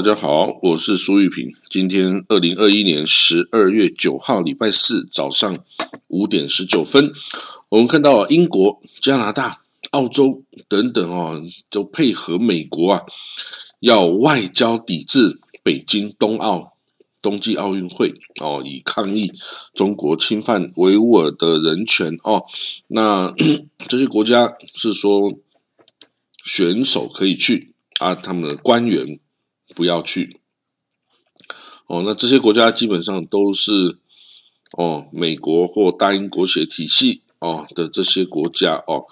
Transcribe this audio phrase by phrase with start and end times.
[0.00, 1.52] 大家好，我是苏玉平。
[1.68, 5.58] 今天二零二一年十二月九号，礼拜四早上
[6.08, 7.12] 五点十九分，
[7.68, 9.60] 我们看到英国、加拿大、
[9.90, 13.02] 澳洲等等哦，都配合美国啊，
[13.80, 16.78] 要外交抵制北京冬奥
[17.20, 19.30] 冬季奥运会哦，以抗议
[19.74, 22.46] 中国侵犯维吾尔的人权哦。
[22.86, 23.34] 那
[23.86, 25.34] 这些国家是说
[26.42, 29.20] 选手可以去啊，他们的官员。
[29.74, 30.40] 不要去
[31.86, 33.98] 哦，那这些国家基本上都是
[34.72, 39.06] 哦，美国或大英国协体系哦的这些国家哦。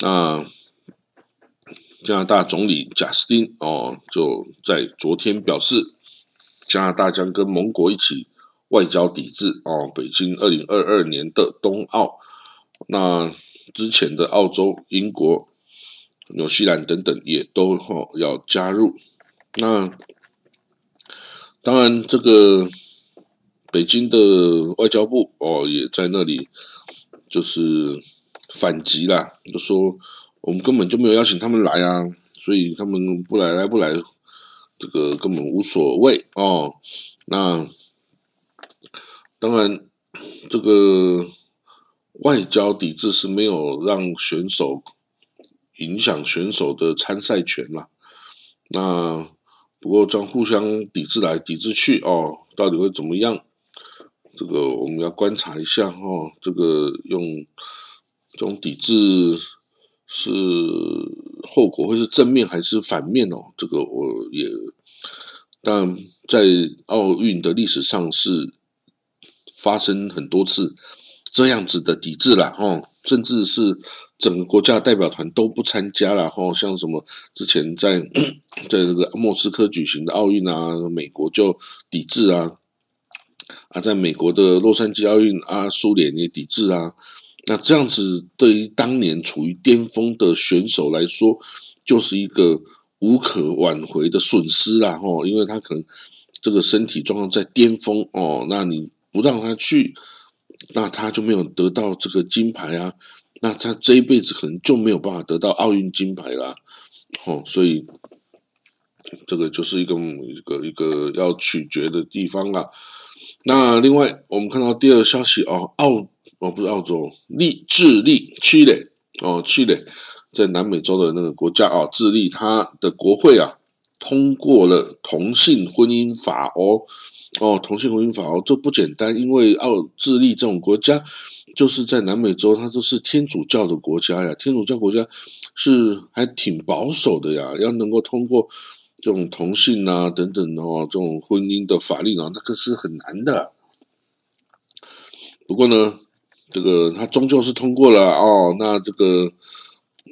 [0.00, 0.44] 那
[2.04, 5.94] 加拿大总理贾斯汀哦就在昨天表示，
[6.68, 8.26] 加拿大将跟盟国一起
[8.68, 12.18] 外交抵制哦北京二零二二年的冬奥。
[12.88, 13.32] 那
[13.72, 15.48] 之前的澳洲、英国、
[16.28, 18.96] 纽西兰等等也都哦要加入。
[19.56, 19.90] 那
[21.62, 22.68] 当然，这个
[23.72, 24.18] 北京的
[24.78, 26.48] 外交部哦，也在那里
[27.28, 27.98] 就是
[28.52, 29.96] 反击啦，就说
[30.40, 32.04] 我们根本就没有邀请他们来啊，
[32.40, 33.92] 所以他们不来来不来，
[34.78, 36.74] 这个根本无所谓哦。
[37.26, 37.66] 那
[39.38, 39.86] 当然，
[40.50, 41.26] 这个
[42.22, 44.82] 外交抵制是没有让选手
[45.78, 47.88] 影响选手的参赛权啦。
[48.70, 49.28] 那
[49.84, 53.44] 不过这样互相抵制来抵制去哦，到底会怎么样？
[54.34, 56.32] 这个我们要观察一下哦。
[56.40, 57.20] 这个用
[58.30, 59.38] 这种抵制
[60.06, 60.30] 是
[61.42, 63.52] 后果会是正面还是反面哦？
[63.58, 64.48] 这个我也，
[65.60, 65.94] 但
[66.26, 66.46] 在
[66.86, 68.54] 奥运的历史上是
[69.54, 70.74] 发生很多次
[71.30, 73.78] 这样子的抵制了哦，甚至是。
[74.16, 77.04] 整个国家代表团都不参加了，吼，像什么
[77.34, 78.00] 之前在
[78.68, 81.58] 在那个莫斯科举行的奥运啊，美国就
[81.90, 82.58] 抵制啊，
[83.68, 86.94] 啊，在美国的洛杉矶奥运啊，苏联也抵制啊，
[87.46, 91.38] 那这样子对于当年处于巅峰的选手来说，
[91.84, 92.62] 就是一个
[93.00, 95.84] 无可挽回的损失啦，吼，因为他可能
[96.40, 99.92] 这个身体状况在巅峰哦，那你不让他去，
[100.72, 102.94] 那他就没有得到这个金牌啊。
[103.44, 106.54] 那他这一辈子可能就没有办法得到奥运金牌啦，
[107.26, 107.84] 哦，所以
[109.26, 112.70] 这个就是一个一个一个要取决的地方啦。
[113.44, 118.88] 那另外我们看到第二个消息哦，澳哦不是澳洲，利智利，c h
[119.20, 119.84] 哦，l e
[120.32, 123.58] 在南美洲的那个国家啊，智利它的国会啊
[123.98, 126.86] 通过了同性婚姻法哦。
[127.40, 131.02] 哦，同性婚姻法哦，这不简单，因为奥智利这种国家，
[131.54, 134.34] 就是在南美洲，它都是天主教的国家呀。
[134.34, 135.06] 天主教国家
[135.54, 138.48] 是还挺保守的呀，要能够通过
[138.96, 143.52] 这种同性啊等等哦，这种婚姻的法律啊，那个是很难的。
[145.46, 146.00] 不过呢，
[146.50, 148.54] 这个它终究是通过了哦。
[148.58, 149.32] 那这个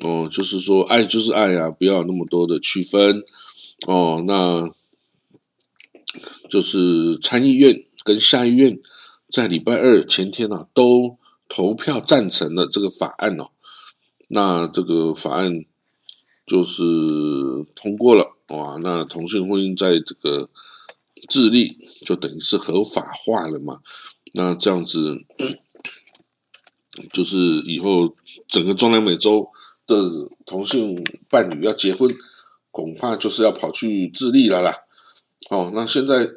[0.01, 3.23] 哦，就是说爱就是爱呀，不要那么多的区分
[3.87, 4.23] 哦。
[4.27, 4.71] 那。
[6.51, 8.79] 就是参议院跟下议院
[9.31, 11.17] 在礼拜二前天呢，都
[11.55, 13.51] 投票赞成了这个法案哦。
[14.29, 15.67] 那这个法案
[16.47, 16.83] 就是
[17.77, 18.79] 通过了哇。
[18.83, 20.49] 那同性婚姻在这个
[21.29, 21.77] 智利
[22.07, 23.81] 就等于是合法化了嘛。
[24.33, 25.19] 那这样子
[27.13, 28.17] 就是以后
[28.49, 29.51] 整个中南美洲
[29.87, 32.09] 的同性伴侣要结婚，
[32.71, 34.75] 恐怕就是要跑去智利了啦。
[35.51, 36.31] 哦，那现在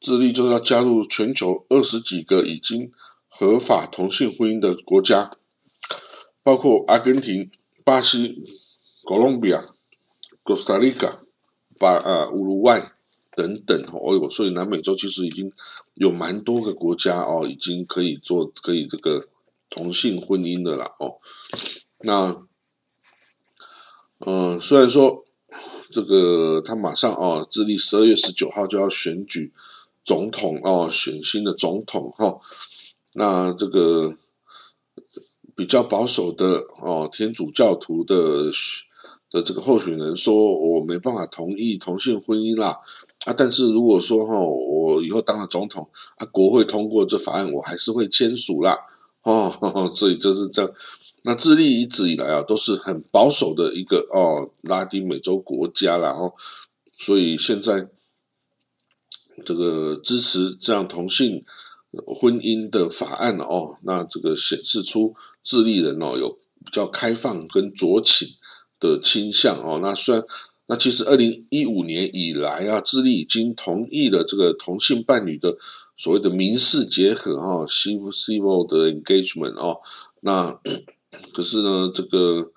[0.00, 2.90] 智利就要加入全球二十几个已经
[3.40, 5.38] 合法同性婚姻的国家，
[6.42, 7.50] 包括阿根廷、
[7.82, 8.44] 巴西、
[9.06, 9.64] 哥伦比亚、
[10.42, 11.22] 哥斯达黎加、
[11.78, 12.92] 巴啊乌鲁外
[13.34, 13.82] 等等。
[13.94, 15.50] 哦哟，所以南美洲其实已经
[15.94, 19.26] 有蛮多个国家哦，已经可以做可以这个
[19.70, 21.16] 同性婚姻的了哦。
[22.00, 22.46] 那
[24.18, 25.24] 嗯，虽然说。
[25.92, 29.52] 这个他马上哦，智利十二月十九号就要选举
[30.04, 32.38] 总统哦，选新的总统哈。
[33.14, 34.14] 那这个
[35.56, 38.50] 比较保守的哦，天主教徒的
[39.30, 42.78] 的这个候选人说，我没办法同意同性婚姻啦
[43.24, 43.32] 啊。
[43.32, 48.78] 但是如果说哈，我以后当了总统啊，国会通过这法案，我还是会签署啦
[49.22, 49.90] 哦。
[49.94, 50.70] 所以就是这样。
[51.22, 56.32] 那智利一直以来啊都是很保守的一个哦拉丁美洲国家啦哦，
[56.98, 57.88] 所以现在
[59.44, 61.44] 这个支持这样同性
[62.06, 68.28] 婚姻的法案哦，那这个显示出智利人哦有比较开放跟酌情
[68.78, 69.80] 的倾向哦。
[69.82, 70.24] 那虽然
[70.66, 75.56] 那其实二零一五年以来啊，智利已经同意了这个同性伴侣的
[75.96, 79.80] 所谓的民事结合哈，civil civil 的 engagement 哦。
[80.20, 80.56] 那
[81.34, 82.52] 可是呢，这个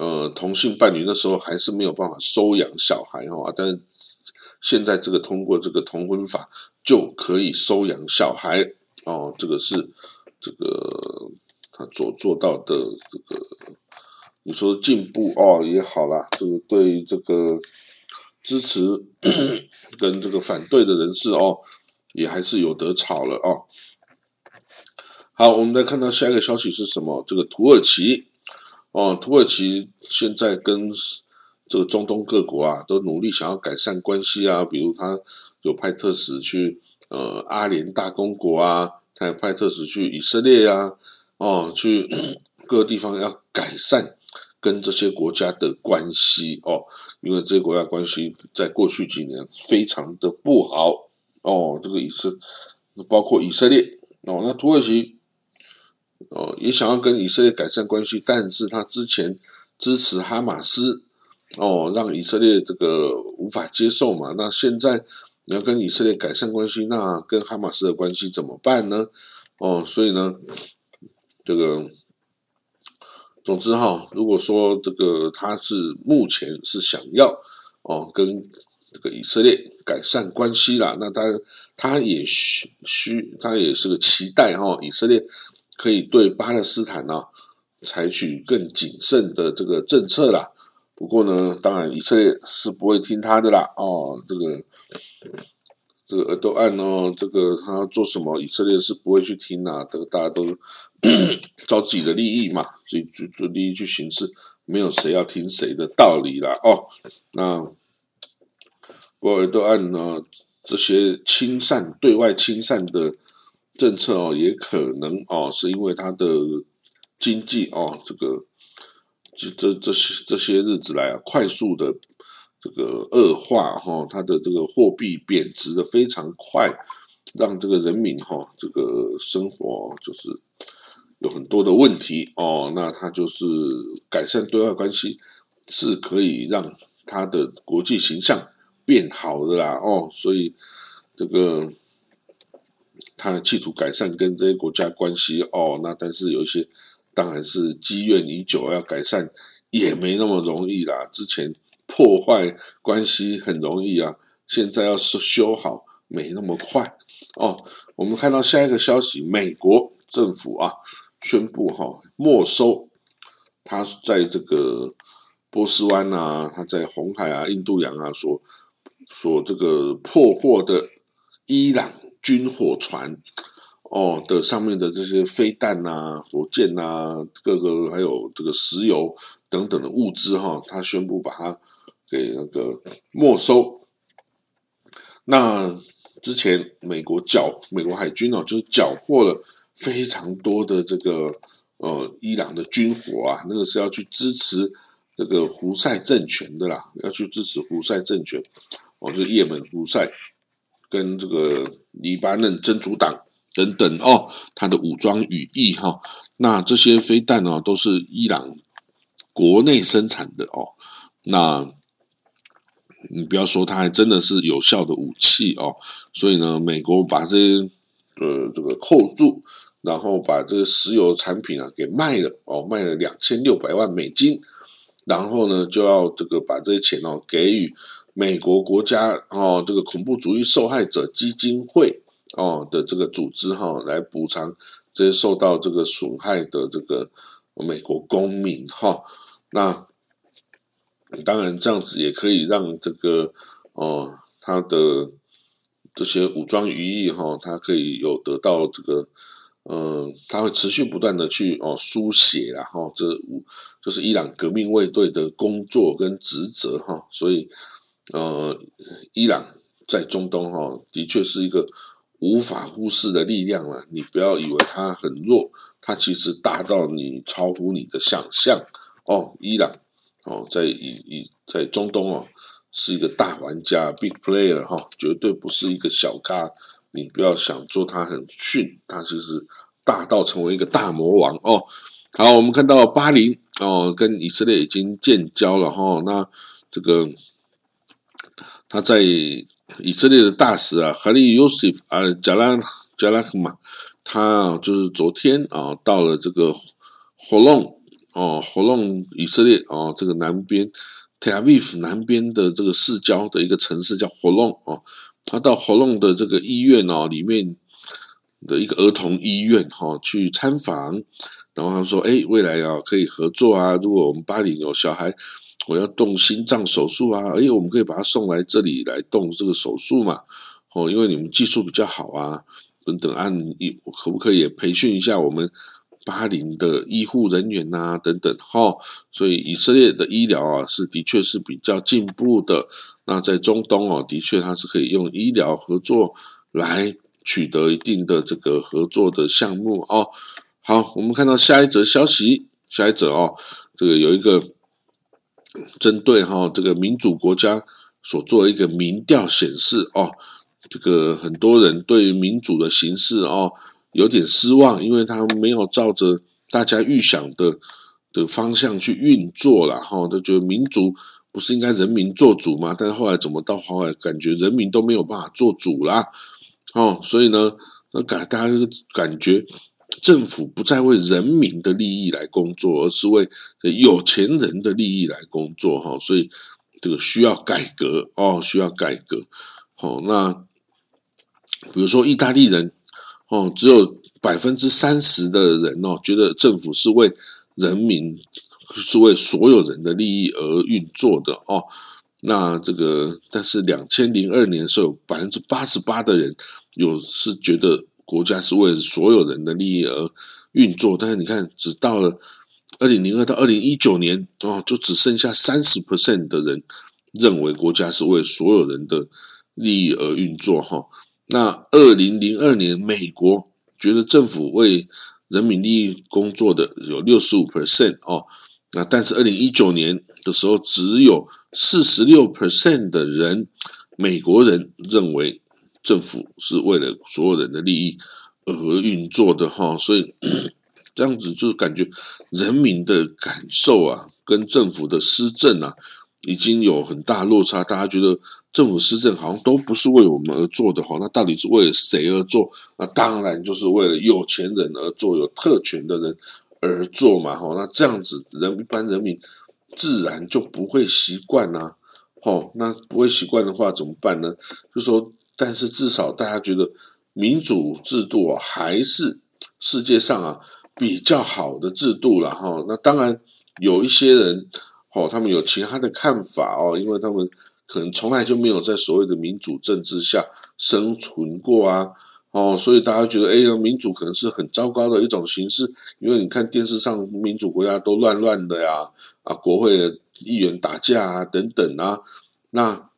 [0.00, 3.80] 呃同性伴侣那时候还是没有办法收养小孩哈，但是
[4.60, 6.48] 现在这个通过这个同婚法
[6.84, 8.62] 就可以收养小孩
[9.06, 9.90] 哦，这个是
[10.40, 11.30] 这个
[11.72, 12.78] 他所做到的
[13.10, 13.44] 这个。
[14.46, 17.58] 你说进步哦也好啦，这个对这个
[18.42, 19.02] 支持
[19.98, 21.60] 跟这个反对的人士哦，
[22.12, 23.64] 也还是有得吵了哦。
[25.32, 27.24] 好，我们再看到下一个消息是什么？
[27.26, 28.26] 这个土耳其
[28.92, 30.90] 哦，土耳其现在跟
[31.68, 35.18] 这个中东各国啊，都努力想要改善关系啊，比如他
[35.62, 40.92] 有派特使去呃阿联大公国啊，他也派特使去以色列啊，
[41.38, 42.08] 哦，去
[42.66, 44.16] 各个地方要改善。
[44.60, 46.86] 跟这些国家的关系哦，
[47.20, 51.10] 因为这些国家关系在过去几年非常的不好
[51.42, 52.34] 哦，这个以色
[53.06, 55.16] 包括以色列哦，那土耳其
[56.30, 59.38] 哦也想要跟以色列改善关系，但是他之前
[59.78, 61.02] 支持哈马斯
[61.56, 65.04] 哦，让以色列这个无法接受嘛，那现在
[65.44, 69.06] 你要跟以色列改善关系，那跟哈马斯的关系怎么办呢？
[69.58, 70.34] 哦，所以呢，
[71.44, 71.88] 这个。
[73.44, 77.28] 总之哈，如果说这个他是目前是想要
[77.82, 78.42] 哦跟
[78.90, 81.24] 这个以色列改善关系啦，那他
[81.76, 85.22] 他也需需他也是个期待哈，以色列
[85.76, 87.20] 可以对巴勒斯坦呢
[87.82, 90.50] 采取更谨慎的这个政策啦。
[90.94, 94.64] 不过呢，当然以色列是不会听他的啦哦，这个。
[96.06, 99.82] 这个耳朵案哦，这个他做什么，以色列是不会去听啊。
[99.90, 100.44] 这个大家都
[101.66, 104.30] 照自己的利益嘛，所以就就利益去行事，
[104.66, 106.52] 没有谁要听谁的道理啦。
[106.62, 106.86] 哦。
[107.32, 107.64] 那
[109.18, 110.22] 不过耳朵案呢，
[110.62, 113.14] 这些亲善对外亲善的
[113.78, 116.26] 政策哦，也可能哦，是因为他的
[117.18, 118.44] 经济哦，这个
[119.36, 121.94] 这这这些这些日子来啊，快速的。
[122.60, 126.74] 这个恶化哈，它的这个货币贬值的非常快，
[127.34, 130.40] 让这个人民哈这个生活就是
[131.18, 132.72] 有很多的问题哦。
[132.74, 133.44] 那它就是
[134.08, 135.18] 改善对外关系
[135.68, 138.48] 是可以让它的国际形象
[138.86, 140.08] 变好的啦哦。
[140.10, 140.54] 所以
[141.14, 141.70] 这个
[143.18, 146.66] 他企图改善跟这些国家关系哦，那但是有一些
[147.14, 149.30] 当然是积怨已久，要改善
[149.70, 151.06] 也没那么容易啦。
[151.12, 151.52] 之前。
[151.86, 154.16] 破坏关系很容易啊，
[154.46, 156.96] 现在要是修好没那么快
[157.36, 157.62] 哦。
[157.94, 160.72] 我们看到下一个消息，美国政府啊
[161.20, 162.88] 宣布哈没收
[163.64, 164.94] 他在这个
[165.50, 168.40] 波斯湾啊，他在红海啊、印度洋啊所
[169.10, 170.88] 所这个破获的
[171.44, 173.18] 伊朗军火船
[173.94, 179.14] 哦的上面的这些飞弹呐、火箭呐、各个还有这个石油
[179.48, 181.58] 等等的物资哈，他宣布把它。
[182.06, 183.80] 给那个没收。
[185.24, 185.80] 那
[186.22, 189.42] 之前美国缴美国海军哦，就是缴获了
[189.74, 191.40] 非常多的这个
[191.78, 194.70] 呃伊朗的军火啊，那个是要去支持
[195.16, 198.40] 这个胡塞政权的啦，要去支持胡塞政权
[199.00, 200.08] 哦，就是也门胡塞
[200.88, 203.24] 跟这个黎巴嫩真主党
[203.54, 206.00] 等等哦，他的武装羽翼哈，
[206.36, 208.56] 那这些飞弹呢都是伊朗
[209.32, 210.74] 国内生产的哦，
[211.22, 211.72] 那。
[213.10, 215.76] 你不要说，它还真的是有效的武器哦。
[216.14, 217.70] 所以呢，美国把这些
[218.16, 219.42] 呃这个扣住，
[219.82, 224.40] 然后把这个石油产品啊给卖了哦，卖了两千六百万美金，
[225.04, 227.74] 然后呢就要这个把这些钱哦给予
[228.14, 232.00] 美国国家哦这个恐怖主义受害者基金会
[232.36, 234.54] 哦的这个组织哈来补偿
[234.92, 237.10] 这些受到这个损害的这个
[237.54, 239.02] 美国公民哈
[239.50, 239.86] 那。
[241.24, 243.32] 当然，这样子也可以让这个
[243.74, 245.12] 哦，他的
[245.94, 249.06] 这些武装余役哈，他可以有得到这个，
[249.62, 253.44] 嗯，他会持续不断的去哦书写然后这武
[253.80, 257.48] 就是伊朗革命卫队的工作跟职责哈，所以
[258.12, 258.58] 呃，
[259.12, 259.54] 伊朗
[259.86, 261.64] 在中东哈，的确是一个
[262.18, 263.86] 无法忽视的力量了。
[263.90, 268.64] 你不要以为它很弱，它其实大到你超乎你的想象
[269.04, 269.76] 哦，伊朗。
[270.24, 272.26] 哦，在以以在中东哦，
[272.72, 276.50] 是一个大玩家，big player 哈，绝对不是一个小咖。
[276.92, 279.46] 你不要想做他很逊，他其实
[279.84, 281.66] 大到成为一个大魔王哦。
[282.16, 286.00] 好，我们看到巴林哦，跟以色列已经建交了哈。
[286.06, 286.26] 那
[286.70, 287.06] 这个
[288.68, 289.02] 他在
[289.78, 292.58] 以色列的大使啊，哈利尤西夫啊，贾拉
[292.96, 293.56] 贾拉克嘛，
[294.04, 296.54] 他就是昨天啊，到了这个
[297.16, 297.80] 火龙
[298.12, 300.70] 哦，火龙以色列哦，这个南边
[301.18, 304.82] 特拉维夫南边的这个市郊的一个城市叫火龙哦，
[305.24, 307.56] 他到火龙的这个医院哦里面
[308.46, 311.02] 的一个儿童医院哈去参访，
[311.54, 315.14] 然后他说，哎，未来啊可以合作啊，如果我们巴黎有小孩。
[315.66, 317.32] 我要动心脏手术啊！
[317.38, 320.20] 哎，我们可以把他送来这里来动这个手术嘛？
[320.74, 322.44] 哦，因为你们技术比较好啊，
[322.84, 325.50] 等等啊，你可不可以也培训一下我们
[326.04, 327.96] 巴林的医护人员呐？
[327.96, 328.76] 等等哈，
[329.10, 332.68] 所以以色列的医疗啊，是的确是比较进步的。
[333.06, 336.14] 那在中东哦，的确它是可以用医疗合作
[336.52, 336.94] 来
[337.24, 340.10] 取得一定的这个合作的项目哦。
[340.60, 343.34] 好，我们看到下一则消息，下一则哦，
[343.74, 344.50] 这个有一个。
[345.78, 347.62] 针对哈这个民主国家
[348.02, 350.10] 所做的一个民调显示哦，
[350.68, 353.52] 这个很多人对民主的形式哦
[353.92, 356.20] 有点失望，因为他没有照着
[356.50, 357.58] 大家预想的
[358.12, 360.94] 的方向去运作了哈，都觉得民主
[361.30, 362.74] 不是应该人民做主吗？
[362.76, 366.04] 但是后来怎么到后来感觉人民都没有办法做主啦，
[366.74, 367.52] 哦，所以呢，
[367.92, 368.54] 那感大家
[368.92, 369.44] 感觉。
[370.00, 373.28] 政府不再为人民的利益来工作，而是为
[373.80, 376.28] 有钱人的利益来工作，哈，所以
[376.80, 379.22] 这个需要改革哦，需要改革。
[379.74, 380.32] 好，那
[381.72, 382.72] 比如说意大利人
[383.28, 387.12] 哦，只有百分之三十的人哦，觉得政府是为
[387.54, 388.18] 人民，
[388.74, 391.64] 是为所有人的利益而运作的哦。
[392.20, 396.34] 那这个，但是两千零二年的时候，百分之八十八的人
[396.74, 397.84] 有是觉得。
[398.04, 400.10] 国家是为了所有人的利益而
[400.52, 402.20] 运作，但是你看，只到了
[402.78, 406.62] 二零零二到二零一九年哦，就只剩下三十 percent 的人
[407.12, 409.08] 认为国家是为所有人的
[409.54, 410.84] 利益而运作哈。
[411.28, 414.86] 那二零零二年，美国觉得政府为
[415.28, 418.26] 人民利益工作的有六十五 percent 哦，
[418.72, 423.48] 那但是二零一九年的时候，只有四十六 percent 的人，
[423.96, 425.40] 美国人认为。
[425.84, 427.98] 政府是为了所有人的利益
[428.46, 430.14] 而运作的哈，所以
[430.96, 431.86] 这样子就感觉
[432.30, 435.74] 人民的感受啊，跟政府的施政啊，
[436.26, 437.62] 已经有很大落差。
[437.62, 438.18] 大家觉得
[438.50, 442.50] 政府施政好像都不是为我们而做的哈，那到底是为了谁而做？
[442.78, 446.16] 那当然就是为了有钱人而做，有特权的人
[446.60, 447.52] 而做嘛哈。
[447.54, 449.18] 那这样子人一般人民
[449.76, 451.74] 自然就不会习惯呐，
[452.22, 454.34] 哦，那不会习惯的话怎么办呢？
[454.74, 455.12] 就说。
[455.36, 456.70] 但是至少大家觉得
[457.12, 459.18] 民主制度啊，还是
[459.58, 460.38] 世界上啊
[460.76, 462.64] 比较好的制度了哈。
[462.68, 463.20] 那当然
[463.60, 464.46] 有一些人
[464.94, 467.28] 哦，他们有其他的看法哦，因为他们
[467.66, 470.24] 可能从来就没有在所谓的民主政治下
[470.56, 471.90] 生存过啊
[472.30, 478.88] 哦，所以大家觉得哎，民主可能是很糟糕的一种形式，因为你看电视上民主国家都乱乱的呀
[479.22, 482.00] 啊，国会的议员打架啊等等啊，
[482.50, 482.88] 那。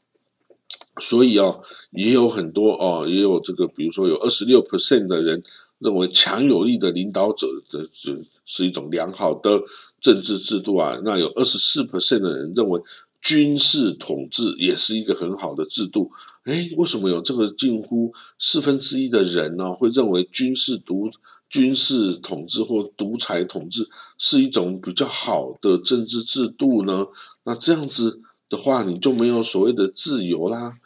[0.99, 1.55] 所以啊，
[1.91, 5.43] 也有很多哦，也有这个，比如说有二十六 percent 的人
[5.79, 9.63] 认为强有力的领导者的是是一种良好的
[10.01, 10.99] 政治制度啊。
[11.05, 12.81] 那有二十四 percent 的人认为
[13.21, 16.11] 军事统治也是一个很好的制度。
[16.45, 21.11] 哎，为什么有这个近乎四分之一的人呢会认为军事独
[21.51, 23.87] 军事统治或独裁统治
[24.17, 27.05] 是一种比较好的政治制度呢？
[27.45, 28.23] 那这样子。
[28.49, 30.79] 的话，你就没有所谓的自由啦。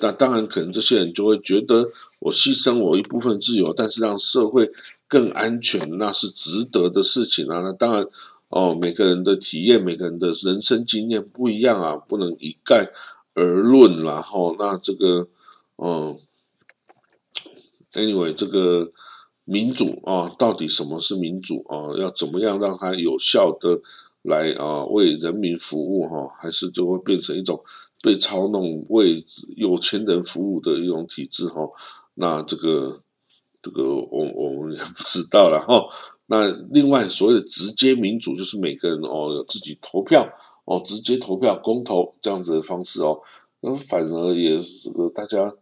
[0.00, 4.70] 那当然，可能这些人就会觉得，我牺牲我一部分自由，但是让社会
[5.08, 7.60] 更安全，那是值得的事情啊。
[7.60, 8.06] 那当然，
[8.48, 12.92] 哦，每个人的体验，每个人的人生经验不一样啊，不能一概
[13.34, 13.96] 而论。
[13.96, 15.28] 然后，那这个，
[15.76, 16.18] 嗯
[17.94, 18.90] ，anyway，这个
[19.44, 21.96] 民主啊，到底什么是民主啊？
[21.98, 23.80] 要怎么样让它有效的？
[24.22, 27.60] 来啊，为人民服务哈，还是就会变成一种
[28.00, 29.24] 被操弄、为
[29.56, 31.60] 有钱人服务的一种体制哈？
[32.14, 33.02] 那这个
[33.60, 35.84] 这个，我我们也不知道了哈。
[36.26, 40.28] 那另外，所谓的直接民主，就是每个人哦有自己投票
[40.64, 43.20] 哦，直接投票、公投这样子的方式哦，
[43.60, 45.52] 那反而也这个大家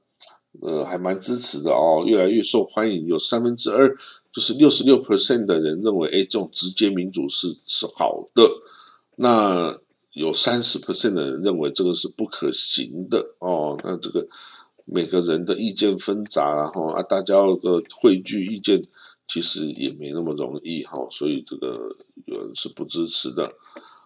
[0.60, 3.96] 呃还蛮支持的哦，越来越受欢迎，有三分之二。
[4.32, 8.48] 就是六十六 percent 的人认为，哎，这种直接民主是是好的。
[9.16, 9.78] 那
[10.12, 13.78] 有三十 percent 的人认为这个是不可行的哦。
[13.84, 14.26] 那这个
[14.84, 18.82] 每个人的意见纷杂，然后啊，大家的汇聚意见
[19.26, 20.98] 其实也没那么容易哈。
[21.10, 21.96] 所以这个
[22.26, 23.52] 有人是不支持的。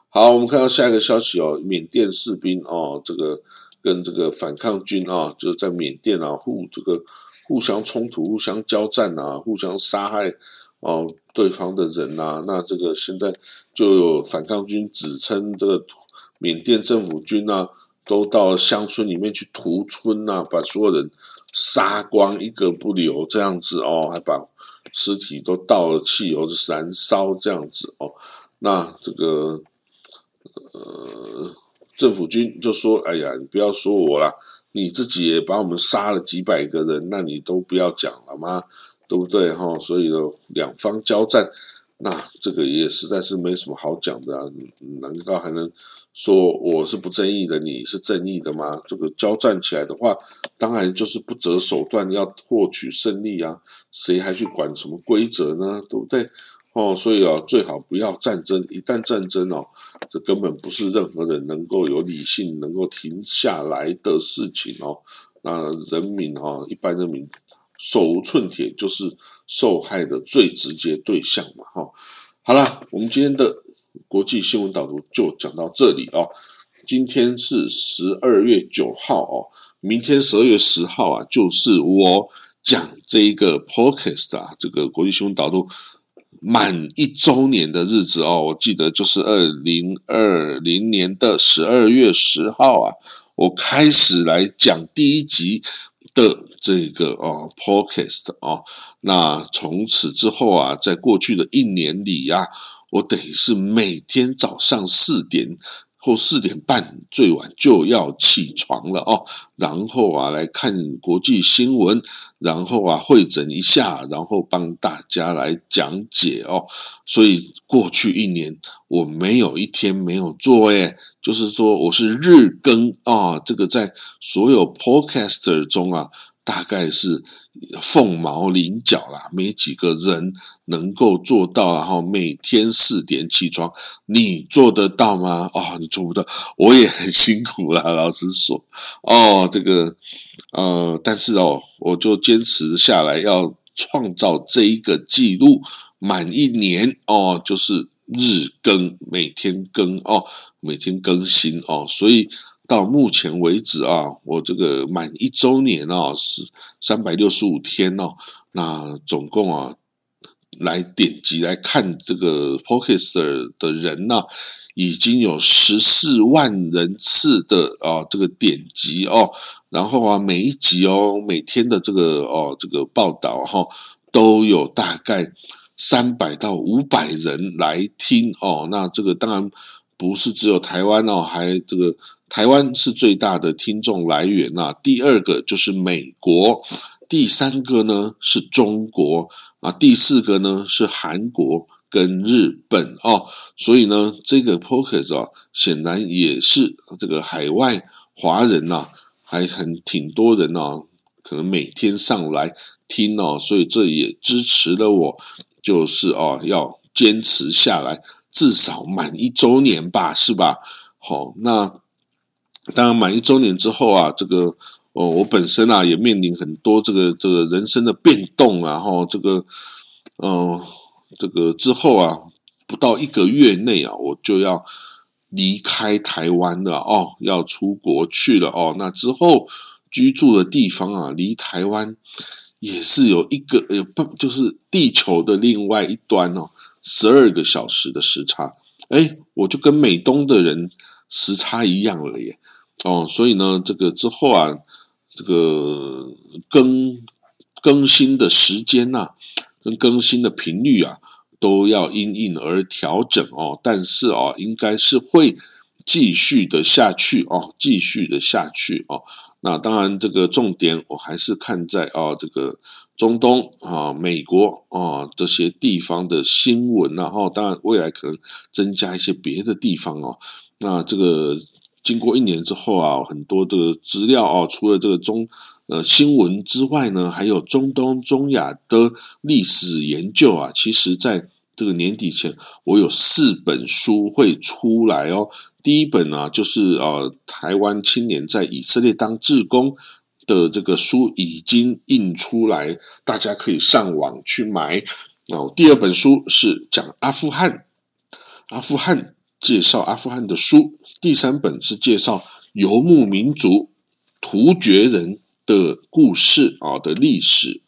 [0.08, 3.40] 好，我们看到下一个消息哦，缅甸士兵哦，这个
[3.82, 7.02] 跟这个反抗军啊，就在缅甸啊互这个
[7.46, 10.34] 互相冲突、互相交战啊，互相杀害
[10.80, 12.42] 哦对方的人呐。
[12.46, 13.34] 那这个现在
[13.74, 15.84] 就有反抗军指称这个
[16.38, 17.68] 缅甸政府军啊，
[18.06, 21.10] 都到乡村里面去屠村呐，把所有人
[21.52, 24.46] 杀光一个不留，这样子哦，还把
[24.92, 28.12] 尸体都倒了汽油就燃烧这样子哦。
[28.58, 29.60] 那这个
[30.72, 31.54] 呃。
[31.96, 34.34] 政府军就说：“哎呀，你不要说我啦，
[34.76, 38.64] 你自己也把我们杀了几百个人，那你都不要讲了吗？
[39.06, 39.52] 对不对？
[39.54, 41.48] 哈，所以呢，两方交战，
[41.98, 44.50] 那这个也实在是没什么好讲的啊。
[45.00, 45.70] 难道还能
[46.12, 48.82] 说我是不正义的，你是正义的吗？
[48.88, 50.16] 这个交战起来的话，
[50.58, 53.60] 当然就是不择手段要获取胜利啊，
[53.92, 55.80] 谁还去管什么规则呢？
[55.88, 56.28] 对不对？”
[56.74, 58.60] 哦，所以啊，最好不要战争。
[58.68, 59.64] 一旦战争哦，
[60.10, 64.98] 这根本不是任何人能够有理性能够停下来的事情哦。
[65.42, 67.28] 那人民哦，一般人民
[67.78, 69.16] 手无寸铁，就是
[69.46, 71.64] 受害的最直接对象嘛。
[71.72, 71.92] 哈，
[72.42, 73.62] 好了，我们今天的
[74.08, 76.28] 国际新闻导读就讲到这里哦。
[76.84, 79.46] 今天是十二月九号哦，
[79.78, 82.28] 明天十二月十号啊，就是我
[82.64, 85.68] 讲这一个 podcast 啊，这个国际新闻导读。
[86.46, 92.92] 满一周年的日子哦，我记得就是二零二零年的十二月十号啊，
[93.34, 95.62] 我开始来讲第一集
[96.14, 98.62] 的这个哦 podcast 哦，
[99.00, 102.46] 那从此之后啊，在过去的一年里呀，
[102.90, 105.56] 我等于是每天早上四点。
[106.04, 109.24] 后四点半最晚就要起床了哦，
[109.56, 112.02] 然后啊来看国际新闻，
[112.38, 116.66] 然后啊会诊一下，然后帮大家来讲解哦。
[117.06, 126.08] 所以过去一年我没有一天没有做诶，就是说我是日更啊，这个在所有 podcaster 中啊。
[126.46, 127.22] 大概是
[127.80, 130.32] 凤毛麟角啦，没几个人
[130.64, 131.74] 能够做到。
[131.74, 133.72] 然后每天四点起床，
[134.06, 135.48] 你做得到吗？
[135.54, 137.82] 哦，你做不到，我也很辛苦啦。
[137.94, 138.64] 老实说，
[139.02, 139.96] 哦，这个，
[140.52, 145.62] 呃，但是哦，我就坚持下来，要创造这一个记录，
[145.98, 150.24] 满一年哦，就是日更，每天更哦，
[150.60, 152.28] 每天更新哦，所以。
[152.66, 156.48] 到目前为止啊，我这个满一周年啊，是
[156.80, 158.14] 三百六十五天哦。
[158.52, 159.74] 那总共啊，
[160.58, 164.22] 来点击来看这个 Podcast 的人呢，
[164.74, 169.30] 已经有十四万人次的啊这个点击哦。
[169.68, 173.62] 然后啊，每一集哦，每天的这个哦这个报道哈，
[174.10, 175.30] 都有大概
[175.76, 178.66] 三百到五百人来听哦。
[178.70, 179.50] 那这个当然。
[179.96, 181.94] 不是只有台湾哦，还这个
[182.28, 184.72] 台湾是最大的听众来源呐。
[184.82, 186.62] 第二个就是美国，
[187.08, 189.28] 第三个呢是中国
[189.60, 193.26] 啊，第四个呢是韩国跟日本哦。
[193.56, 197.82] 所以呢，这个 Pocket 啊，显然也是这个海外
[198.16, 198.88] 华人呐，
[199.22, 200.86] 还很挺多人哦，
[201.22, 202.52] 可能每天上来
[202.88, 203.38] 听哦。
[203.38, 205.16] 所以这也支持了我，
[205.62, 208.00] 就是哦要坚持下来。
[208.34, 210.58] 至少满一周年吧，是吧？
[210.98, 211.80] 好，那
[212.74, 214.56] 当然满一周年之后啊，这个
[214.92, 219.44] 哦，我本身啊也面临很多这个这个人生的变动啊，哈，这个
[220.16, 220.60] 嗯，
[221.16, 222.18] 这个之后啊，
[222.66, 224.64] 不到一个月内啊，我就要
[225.28, 228.74] 离开台湾了哦，要出国去了哦。
[228.76, 229.46] 那之后
[229.90, 231.96] 居住的地方啊，离台湾
[232.58, 236.50] 也是有一个有不就是地球的另外一端哦。
[236.86, 238.52] 十二个小时的时差，
[238.90, 240.70] 哎，我就跟美东的人
[241.08, 242.38] 时差一样了耶，
[242.84, 244.58] 哦，所以呢，这个之后啊，
[245.08, 246.12] 这个
[246.50, 247.00] 更
[247.62, 249.14] 更新的时间呐，
[249.62, 250.98] 跟更新的频率啊，
[251.40, 253.58] 都要因应而调整哦。
[253.62, 255.34] 但是哦，应该是会
[255.86, 259.02] 继续的下去哦，继续的下去哦。
[259.40, 262.58] 那当然，这个重点我还是看在啊，这个。
[262.96, 268.16] 中东啊，美国啊，这些地方的新闻，然后当然未来可能
[268.52, 270.18] 增加一些别的地方哦。
[270.60, 271.36] 那这个
[271.82, 275.26] 经过一年之后啊，很多的资料哦，除了这个中
[275.66, 280.52] 呃新闻之外呢，还有中东、中亚的历史研究啊。
[280.54, 285.28] 其实在这个年底前，我有四本书会出来哦。
[285.64, 289.74] 第一本呢，就是呃台湾青年在以色列当志工。
[290.26, 294.84] 的这个书已经印出来，大家可以上网去买。
[295.32, 297.64] 哦，第二本书是讲阿富汗，
[298.48, 300.78] 阿富汗介绍阿富汗的书。
[301.00, 303.70] 第三本是介绍游牧民族
[304.20, 307.62] 突厥人的故事啊的历史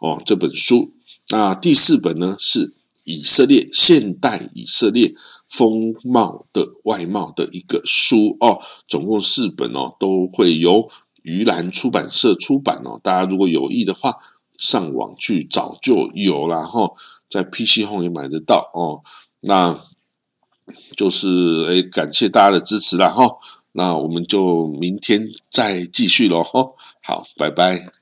[0.00, 0.94] 哦这本书。
[1.28, 5.14] 那第四本呢是以色列现代以色列
[5.48, 10.88] 风貌的外貌的一个书哦，总共四本哦，都会由
[11.22, 13.00] 鱼兰出版社出版哦。
[13.02, 14.16] 大家如果有意的话，
[14.58, 16.92] 上网去找就有了哈，
[17.28, 19.02] 在 PC Hon 也买得到哦。
[19.40, 19.80] 那
[20.96, 23.26] 就是哎，感谢大家的支持了哈。
[23.72, 26.72] 那我们就明天再继续喽哈。
[27.02, 28.01] 好，拜拜。